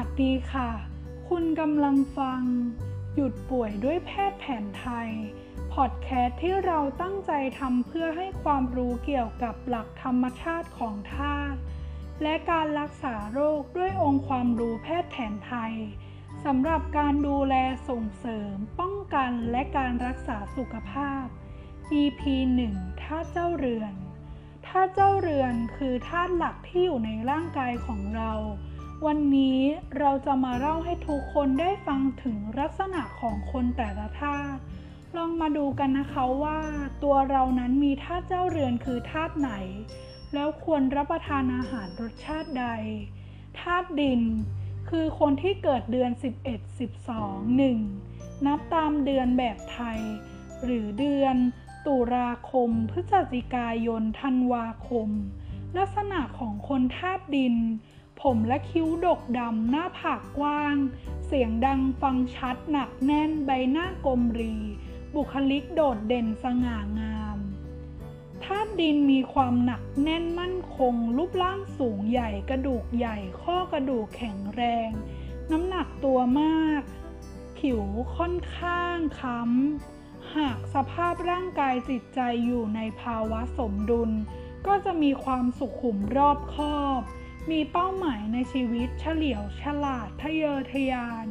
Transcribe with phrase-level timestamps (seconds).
[0.00, 0.70] วัสดีค่ะ
[1.28, 2.42] คุณกำลังฟัง
[3.14, 5.10] หยุดป่วยด้วยแพทย์แผนไทย
[5.74, 11.58] พอดแคสต์ที่เราตั้งใจทำเพื่อให้ความรู้เกี่ยวกับหลักธรรมชาติของธาตุ
[12.22, 15.74] และการรักษาโรคด้วยองค์ความรู้แพทย์แผนไทย
[16.44, 17.54] สำหรับการดูแล
[17.88, 21.24] ส่งเสริม ป้องกันและการรักษาสุขภาพ
[22.00, 22.22] EP
[22.66, 23.92] 1ธาตุเจ้าเรือน
[24.66, 28.32] ธาตุเจ้าเรือนคือธาตุหลักที่อยู่ในร่างกายของเรา
[29.06, 29.58] วันนี้
[29.98, 34.60] เราจะมาเล่าให้ทุกคนได้ฟังถึงลักษณะของคนแต่ละธาตุ
[35.16, 36.60] ลองมาดูกันนะคะว่า
[37.02, 39.52] ตัวเรานั้นมีธาตุเจ้าเรือนคือธาตุไหน
[40.34, 42.66] แล้วควรรับประทานอาหารรสชาติใด
[43.60, 44.22] ธาตุดิน
[44.90, 46.10] คือคนที่เกิดเดือน
[46.46, 50.00] 11 12 1 นับตามเดือนแบบไทย
[50.64, 51.36] หรือเดือน
[51.86, 55.08] ตุลาคม พฤศจิกายนธันวาคม
[55.78, 57.56] ลักษณะของคนธาตุดิน
[58.22, 60.76] ผมและคิ้วดกดำหน้าผากกว้าง
[61.26, 64.56] เสียงดังฟังชัดหนักแน่นใบหน้ากลมรี
[65.14, 67.38] บุคลิกโดดเด่นสง่างาม
[68.44, 74.90] ธาตุดินมีความหนักแน่นมั่นคง รูปร่างสูงใหญ่กระดูกใหญ่ข้อกระดูกแข็งแรง
[75.50, 76.82] น้ำหนักตัวมาก
[77.58, 77.82] ผิว
[78.16, 84.10] ค่อนข้างค้ำ หากสภาพร่างกายจิตใจอยู่ในภาวะสมดุล
[84.66, 87.02] ก็จะมีความสุขุมรอบคอบ
[87.50, 91.26] มีเป้าหมายในชีวิตเฉลียวฉลาดทะเยอทะยาน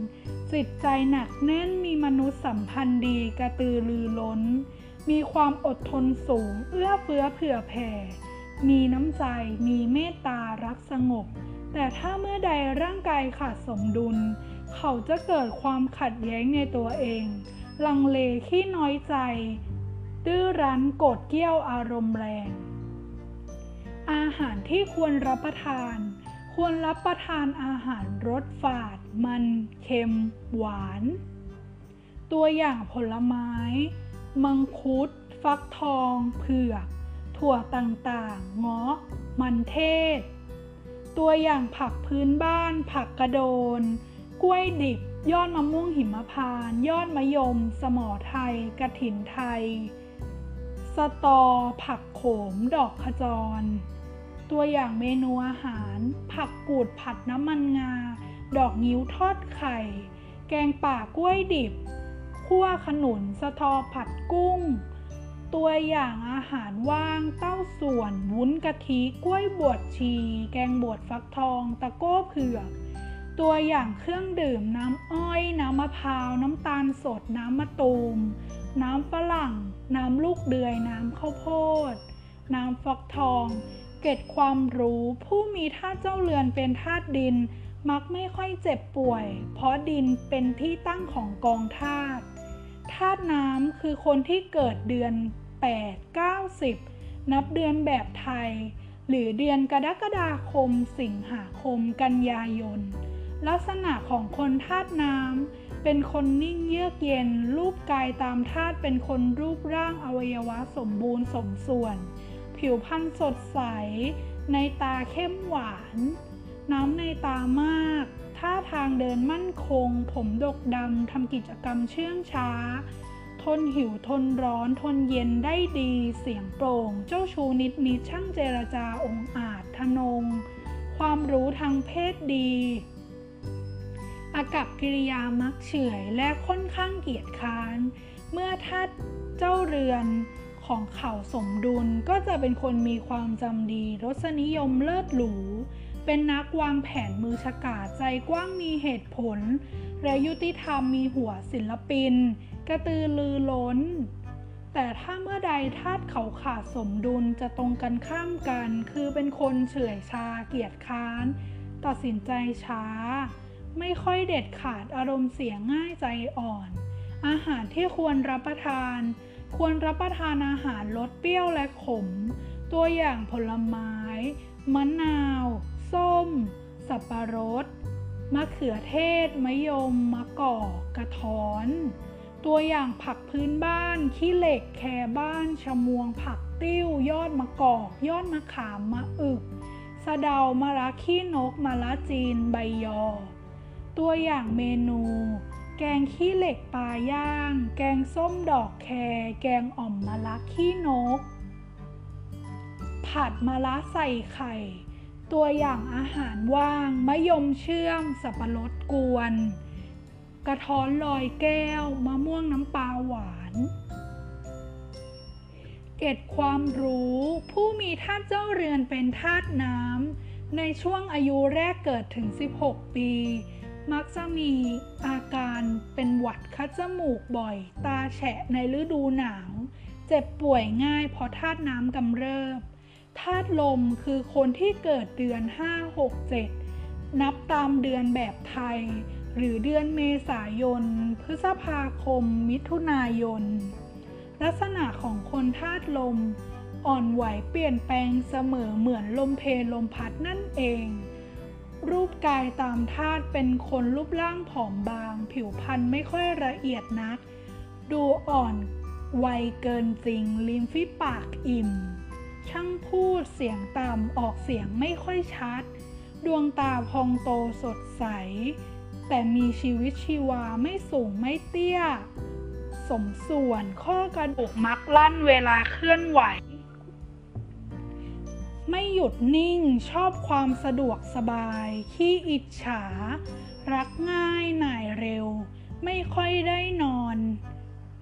[0.54, 4.42] จิตใจหนักแน่นมีมนุษยสัมพันธ์ดีกระตือรือร้น
[5.10, 7.90] มีความอดทนสูง เอื้อเฟื้อเผื่อแผ่
[8.70, 9.24] มีน้ำใจ
[9.68, 11.26] มีเมตตารักสงบ
[11.74, 14.18] แต่ถ้าเมื่อใดร่างกายขาดสมดุล
[14.76, 17.26] เขาจะเกิดความขัดแย้งในตัวเอง
[17.86, 19.16] ลังเลขี้น้อยใจ
[20.26, 22.50] ดื้อรั้นโกรธเกี้ยวอารมณ์แรง
[24.12, 25.98] อาหารที่ควรรับประทาน
[26.56, 29.44] ควรรับประทานอาหารรสฝาด มัน
[29.84, 30.12] เค็ม
[30.56, 31.04] หวาน
[32.32, 33.52] ตัวอย่างผลไม้
[34.44, 35.10] มังคุด
[35.44, 36.88] ฟักทอง เผือก
[37.38, 38.94] ถั่วต่างๆ เงาะ
[39.42, 39.78] มันเท
[40.18, 40.20] ศ
[41.18, 43.42] ตัวอย่างผักพื้นบ้าน ผักกระโด
[43.80, 43.82] น
[44.44, 45.00] กล้วยดิบ
[45.32, 49.64] ยอดมะม่วงหิมพานตยอดมะยม สมอไทย กระถินไทย
[50.96, 51.42] สตอ
[51.84, 52.22] ผักโข
[52.52, 53.24] ม ดอกขจ
[53.62, 53.64] ร
[54.52, 55.98] ตัวอย่างเมนูอาหาร
[56.34, 57.94] ผักกูดผัดน้ำมันงา
[58.58, 59.80] ดอกงิ้วทอดไข่
[60.50, 61.74] แกงป่ากล้วยดิบ
[62.46, 64.60] คั่วขนุนสะทอผัดกุ้ง
[65.56, 70.16] ตัวอย่างอาหารว่าง เต้าส่วน วุ้นกะทิกล้วยบวชชี
[70.54, 72.70] แกงบวชฟักทอง ตะโก้เผือก
[73.40, 78.18] ตัวอย่างเครื่องดื่มน้ำอ้อย น้ำมะพร้าว น้ำตาลสด น้ำมะตูม
[78.84, 79.54] น้ำฝรั่ง
[79.96, 81.48] น้ำลูกเดือย น้ำข้าวโพ
[81.94, 81.96] ด
[82.56, 83.48] น้ำฟักทอง
[84.08, 87.36] กร็ดความรู้ ผู้มีธาตุเจ้าเรือนเป็นธาตุดิน
[87.90, 92.24] มักไม่ค่อยเจ็บป่วย เพราะดินเป็นที่ตั้งของกองธาตุ
[92.94, 95.14] ธาตุน้ำคือคนที่เกิดเดือน
[95.72, 98.52] 8 9 10 นับเดือนแบบไทย
[99.10, 102.80] หรือเดือนกรกฎาคม สิงหาคม กันยายน
[103.48, 111.98] ลักษณะของคนธาตุน้ำเป็นคนนิ่งเยือกเย็น รูปกายตามธาตุเป็นคนรูปร่างอวัยวะสมบูรณ์สมส่วน
[112.60, 113.60] ผิวพรรณสดใส
[114.54, 115.98] ในตาเข้มหวาน
[116.72, 118.06] น้ำในตามาก
[118.38, 122.50] ท่าทางเดินมั่นคง ผมดกดำทำกิจกรรมเชื่องช้า
[123.44, 130.24] ทนหิวทนร้อนทนเย็นได้ดี เสียงโปร่ง เจ้าชูนิดนิดช่างเจรจาองอาจทนง
[130.98, 132.52] ความรู้ทางเพศดี
[134.36, 137.78] อากับกิริยามักเฉื่อยและค่อนข้างเกียจค้าน
[138.32, 138.94] เมื่อธาตุ
[139.38, 140.06] เจ้าเรือน
[140.68, 145.34] ของเขาสมดุลก็จะเป็นคนมีความจำดี รสนิยมเลิศหรู
[146.06, 149.40] เป็นนักวางแผนมือฉกาจใจกว้างมีเหตุผล
[150.04, 152.14] และยุติธรรมมีหัวศิลปิน
[152.68, 153.80] กระตือรือร้น
[154.74, 161.26] แต่ถ้าเมื่อใดธาตุเขาขาดสมดุลจะตรงกันข้ามกัน คือเป็นคนเฉื่อยชาเกียจค้าน
[161.86, 162.32] ตัดสินใจ
[162.66, 162.86] ช้า
[163.80, 166.06] ไม่ค่อยเด็ดขาดอารมณ์เสียง่ายใจ
[166.38, 166.70] อ่อน
[167.28, 169.00] อาหารที่ควรรับประทาน
[169.56, 172.08] ควรรับประทานอาหารรสเปรี้ยวและขม
[172.74, 173.94] ตัวอย่างผลไม้
[174.74, 175.46] มะนาว
[175.94, 176.30] ส้ม
[176.88, 177.66] สับปะรด
[178.34, 178.96] มะเขือเท
[179.26, 181.68] ศ มะยม มะกอก กระท้อน
[182.46, 184.84] ตัวอย่างผักพื้นบ้าน ขี้เหล็ก แค
[185.20, 189.42] บ้านชะมวง ผักติ้ว ยอดมะกอก ยอดมะขาม มะอึก
[190.06, 193.04] สะเดามะระขี้นก มะระจีน ใบยอ
[193.98, 195.02] ตัวอย่างเมนู
[195.82, 201.20] แกงขี้เหล็กปลาย่าง แกงส้มดอกแครแกงอ่อมมะระขี้นก
[203.08, 204.56] ผัดมะระใส่ไข่
[205.32, 209.34] ตัวอย่างอาหารว่าง มะยมเชื่อม สับปะรดกวน
[210.48, 213.54] กระท้อนลอยแก้ว มะม่วงน้ำปลาหวาน
[215.98, 217.18] เกตความรู้
[217.52, 222.28] ผู้มีธาตุเจ้าเรือนเป็นธาตุน้ำ ในช่วงอายุแรกเกิดถึง
[222.62, 223.12] 16 ปี
[223.94, 224.54] มักจะมี
[225.08, 225.62] อาการ
[225.96, 229.52] เป็นหวัดคัดจมูกบ่อย ตาแฉะในฤดูหนาว
[230.08, 232.60] เจ็บป่วยง่ายเพราะธาตุน้ำกำเริบ
[233.20, 235.42] ธาตุลมคือคนที่เกิดเดือน
[235.72, 236.12] 5 6
[236.72, 238.80] 7 นับตามเดือนแบบไทย
[239.38, 240.84] หรือเดือนเมษายน
[241.22, 243.44] พฤษภาคม มิถุนายน
[244.44, 246.18] ลักษณะของคนธาตุลม
[246.88, 250.86] อ่อนไหวเปลี่ยนแปลงเสมอเหมือนลมเพลลมพัดนั่นเอง
[251.92, 257.18] รูปกายตามธาตุเป็นคนรูปร่างผอมบาง ผิวพรรณไม่ค่อยละเอียดนัก
[257.92, 258.56] ดูอ่อน
[259.24, 261.70] วัยเกินจริง ลิ้มฝีปากอิ่ม
[262.50, 265.64] ช่างพูดเสียงต่ำออกเสียงไม่ค่อยชัด
[266.26, 267.30] ดวงตาพองโต
[267.64, 268.06] สดใส
[269.08, 271.82] แต่มีชีวิตชีวาไม่สูงไม่เตี้ย
[272.90, 276.22] สมส่วนข้อกระดูกมักลั่นเวลาเคลื่อนไหว
[278.70, 279.60] ไม่หยุดนิ่ง
[279.90, 282.84] ชอบความสะดวกสบาย ขี้อิจฉา
[283.74, 285.28] รักง่ายหน่ายเร็ว
[285.86, 287.18] ไม่ค่อยได้นอน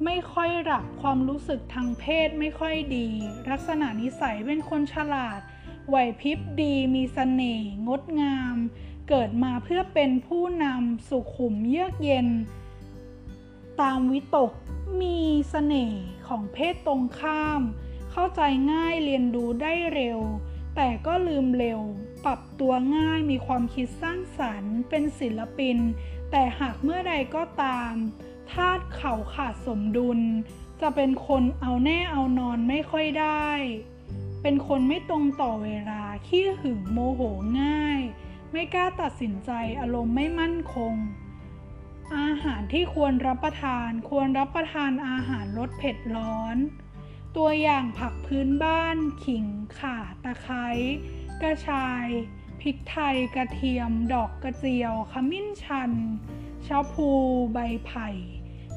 [0.05, 3.07] ไม่ค่อยหลับความรู้สึกทางเพศไม่ค่อยดี
[3.49, 5.39] ลักษณะนิสัยเป็นคนฉลาด
[5.89, 8.55] ไหวพริบดีมีสเสน่ห์งดงาม
[9.09, 12.27] เกิดมาเพื่อเป็นผู้นำสุขุมเยือกเย็น
[13.81, 14.51] ตามวิตก
[15.01, 17.61] มีสเสน่ห์ของเพศตรงข้าม
[18.11, 18.41] เข้าใจ
[18.71, 20.19] ง่ายเรียนรู้ได้เร็ว
[20.75, 21.81] แต่ก็ลืมเร็ว
[22.25, 25.77] ปรับตัวง่ายมีความคิดสร้างสรรค์ เป็นศิลปิน
[26.31, 27.93] แต่หากเมื่อใดก็ตาม
[28.51, 30.19] ธาตุเขาขาดสมดุล
[30.81, 33.49] จะเป็นคนเอาแน่เอานอนไม่ค่อยได้
[34.41, 37.21] เป็นคนไม่ตรงต่อเวลา ขี้หึงโมโห
[37.61, 38.01] ง่าย
[38.51, 40.93] ไม่กล้าตัดสินใจอารมณ์ไม่มั่นคง
[42.17, 46.57] อาหารที่ควรรับประทาน ควรรับประทานอาหารรสเผ็ดร้อน
[47.35, 49.45] ตัวอย่างผักพื้นบ้าน ขิง
[49.79, 50.67] ข่า ตะไคร้
[51.41, 52.05] กระชาย
[52.61, 55.91] พริกไทย กระเทียม ดอกกระเจียว ขมิ้นชัน
[56.67, 57.09] ชาพู
[57.53, 58.09] ใบไผ่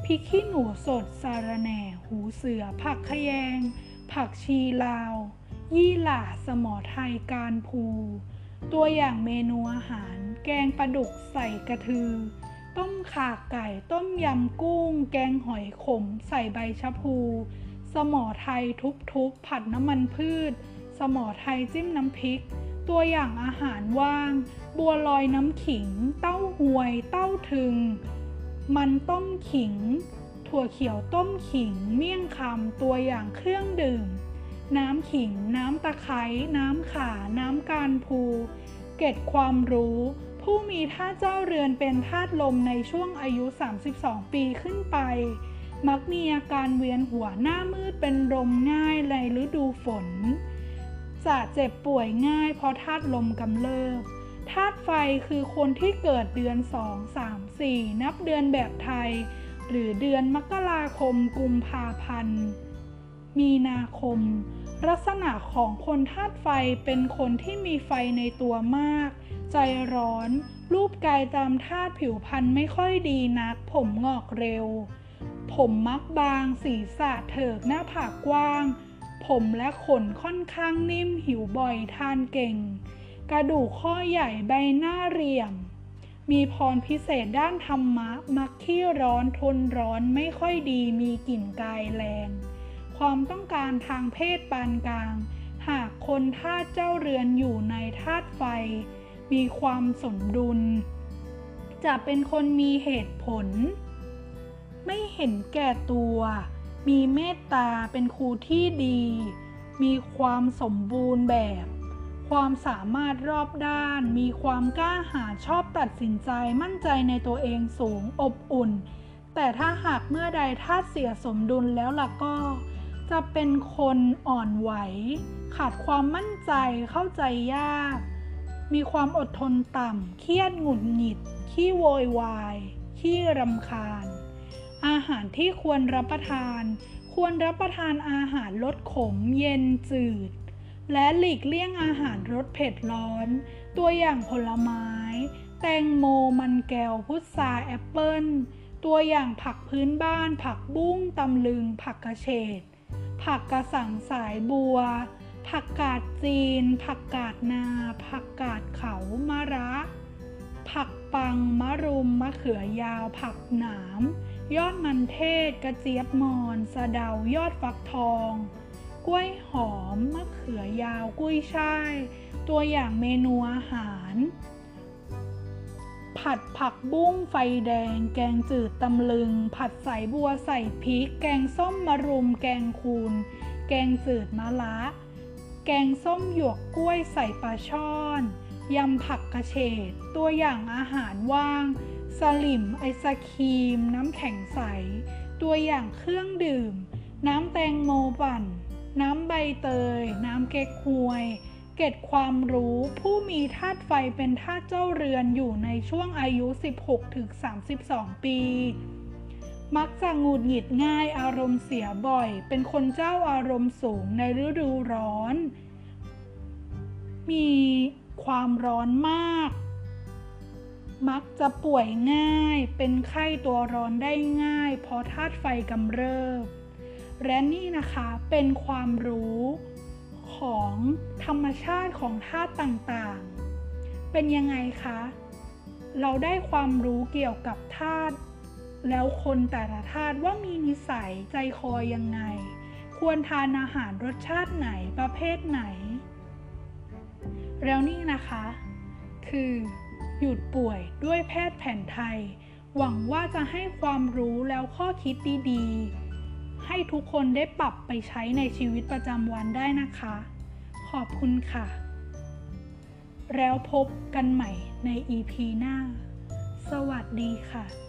[0.05, 3.57] พริกขี้หนูสด สาระแหน่ หูเสือ ผักขยง
[4.11, 5.13] ผักชีลาว
[5.75, 7.83] ยี่หล่า สมอไทย การภู
[8.73, 10.15] ตัวอย่างเมนูอาหาร
[10.45, 12.11] แกงปลาดุกใส่กระทือ
[12.77, 17.17] ต้มขาไก่ ต้มยำกุ้ง แกงหอยขม ใส่ใบชะพู
[17.93, 18.63] สมอไทย
[19.11, 20.51] ทุบๆ ผัดน้ำมันพืช
[20.99, 22.41] สมอไทยจิ้มน้ำพริก
[22.89, 24.31] ตัวอย่างอาหารว่าง
[24.77, 25.87] บัวลอยน้ำขิง
[26.21, 27.75] เต้าหวย เต้าถึง
[28.75, 29.73] มันต้มขิง
[30.47, 34.07] ถั่วเขียวต้มขิง เมี่ยงคำตัวอย่างเครื่องดื่ม
[34.77, 36.23] น้ำขิง น้ำตะไคร้
[36.57, 38.21] น้ำข่าน้ำการพู
[38.97, 39.99] เกตความรู้
[40.41, 43.45] ผู้มีท่าเจ้าเรือนเป็นธาตุลมในช่วงอายุ
[43.89, 44.97] 32 ปีขึ้นไป
[45.87, 50.07] มักมีอาการเวียนหัวหน้ามืดเป็นลมง่ายในฤดูฝน
[51.25, 54.01] จะเจ็บป่วยง่ายเพราะธาตุลมกำเริบ
[54.51, 54.89] ธาตุไฟ
[55.27, 59.11] คือคนที่เกิดเดือน 2 3 4 นับเดือนแบบไทย
[59.69, 62.43] หรือเดือนมกราคมกุมภาพันธ์
[63.39, 64.19] มีนาคม
[64.87, 66.47] ลักษณะของคนธาตุไฟ
[66.85, 69.09] เป็นคนที่มีไฟในตัวมาก
[69.51, 69.57] ใจ
[69.93, 70.29] ร้อน
[70.73, 74.65] รูปกายตามธาตุผิวพรรณไม่ค่อยดีนัก ผมงอกเร็ว
[75.63, 78.63] ผมมักบาง ศีรษะเถิกหน้าผากกว้าง
[79.25, 82.55] ผมและขนค่อนข้างนิ่มหิวบ่อยทานเก่ง
[83.31, 85.53] กระดูกข้อใหญ่ใบหน้าเรียม
[86.31, 92.29] มีพรพิเศษด้านธรรมะ มักขี้ร้อนทนร้อนไม่ค่อยดีมีกลิ่นกายแรง
[92.97, 95.13] ความต้องการทางเพศปานกลาง
[95.67, 98.43] หากคนธาตุเจ้าเรือนอยู่ในธาตุไฟ
[99.33, 100.59] มีความสมดุล
[101.85, 103.47] จะเป็นคนมีเหตุผล
[104.85, 106.17] ไม่เห็นแก่ตัว
[106.87, 109.01] มีเมตตาเป็นครูที่ดี
[109.83, 111.65] มีความสมบูรณ์แบบ
[112.29, 116.29] ความสามารถรอบด้าน มีความกล้าหาญชอบตัดสินใจ
[116.61, 118.71] มั่นใจในตัวเองสูงอบอุ่น
[119.35, 122.35] แต่ถ้าหากเมื่อใดธาตุเสียสมดุลแล้วล่ะก็
[123.11, 124.71] จะเป็นคนอ่อนไหว
[125.55, 126.53] ขาดความมั่นใจ
[126.91, 127.23] เข้าใจ
[127.55, 127.97] ยาก
[128.73, 131.17] มีความอดทนต่ำ เครียดหงุดหงิด
[131.51, 132.57] ขี้โวยวาย
[132.99, 134.05] ขี้รำคาญ
[134.87, 136.63] อาหารที่ควรรับประทาน
[137.13, 140.31] ควรรับประทานอาหารลดขม เย็นจืด
[140.91, 143.27] และหลีกเลี่ยงอาหารรสเผ็ดร้อน
[143.77, 144.87] ตัวอย่างผลไม้
[145.61, 146.05] แตงโม
[146.39, 148.25] มันแก้วพุทราแอปเปิ้ล
[148.85, 152.27] ตัวอย่างผักพื้นบ้าน ผักบุ้งตำลึง ผักกระเฉ
[152.59, 152.61] ด
[153.23, 154.77] ผักกระสังสายบัว
[155.49, 157.65] ผักกาดจีน ผักกาดนา
[158.07, 158.95] ผักกาดเขา
[159.29, 159.71] มะระ
[161.13, 164.01] ปัง มะรุม มะเขือยาว ผักหนาม
[164.55, 168.31] ยอดมันเทศ กระเจี๊ยบมอน สะเดา ยอดฟักทอง
[169.07, 171.93] กล้วยหอม มะเขือยาว กุ้ยช่าย
[172.49, 174.15] ตัวอย่างเมนูอาหาร
[176.19, 177.35] ผัดผักบุ้งไฟ
[177.67, 183.13] แดง แกงจืดตำลึง ผัดใส่บัวใส่พริก แกงส้มมะรุม แกงคูน
[183.67, 184.77] แกงจืดมะละ
[185.65, 188.21] แกงส้มหยวกกล้วยใส่ปลาช่อน
[188.75, 189.55] ยำผักกระเฉ
[189.89, 191.63] ดตัวอย่างอาหารว่าง
[192.19, 194.59] สลิมไอศครีม น้ำแข็งใส
[195.41, 196.73] ตัวอย่างเครื่องดื่ม
[197.27, 198.43] น้ำแตงโมปั่น
[199.01, 199.67] น้ำใบเต
[200.01, 201.25] ย น้ำเก๊กฮวย
[201.77, 206.47] เก็ดความรู้ผู้มีธาตุไฟเป็นธาตุเจ้าเรือนอยู่ในช่วงอายุ
[207.35, 208.39] 16-32 ปี
[209.77, 215.35] มักจะงุดหงิดง่ายอารมณ์เสียบ่อย เป็นคนเจ้าอารมณ์สูงในฤดูร้อน
[217.29, 217.47] มี
[218.23, 219.51] ความร้อนมาก
[221.09, 226.43] มักจะป่วยง่าย เป็นไข้ตัวร้อนได้ง่าย เพราะธาตุไฟกำเริบ
[227.25, 229.41] และนี่นะคะเป็นความรู้
[230.35, 230.73] ของ
[231.25, 234.99] ธรรมชาติของธาตุต่างๆ เป็นยังไงคะ
[236.01, 238.15] เราได้ความรู้เกี่ยวกับธาตุ
[238.89, 242.19] แล้วคนแต่ละธาตุว่ามีนิสัยใจคอยังไง
[242.97, 245.61] ควรทานอาหารรสชาติไหนประเภทไหน
[247.65, 248.43] แล้วนี่นะคะ
[249.29, 249.53] คือ
[250.19, 252.17] หยุดป่วยด้วยแพทย์แผนไทย
[252.77, 255.15] หวังว่าจะให้ความรู้แล้วข้อคิด
[255.51, 260.15] ดีๆ ให้ทุกคนได้ปรับไปใช้ในชีวิตประจำวันได้นะคะ
[260.89, 261.67] ขอบคุณค่ะ
[263.35, 264.51] แล้วพบกันใหม่
[264.85, 265.75] ใน EP หน้า
[266.69, 267.88] สวัสดีค่ะ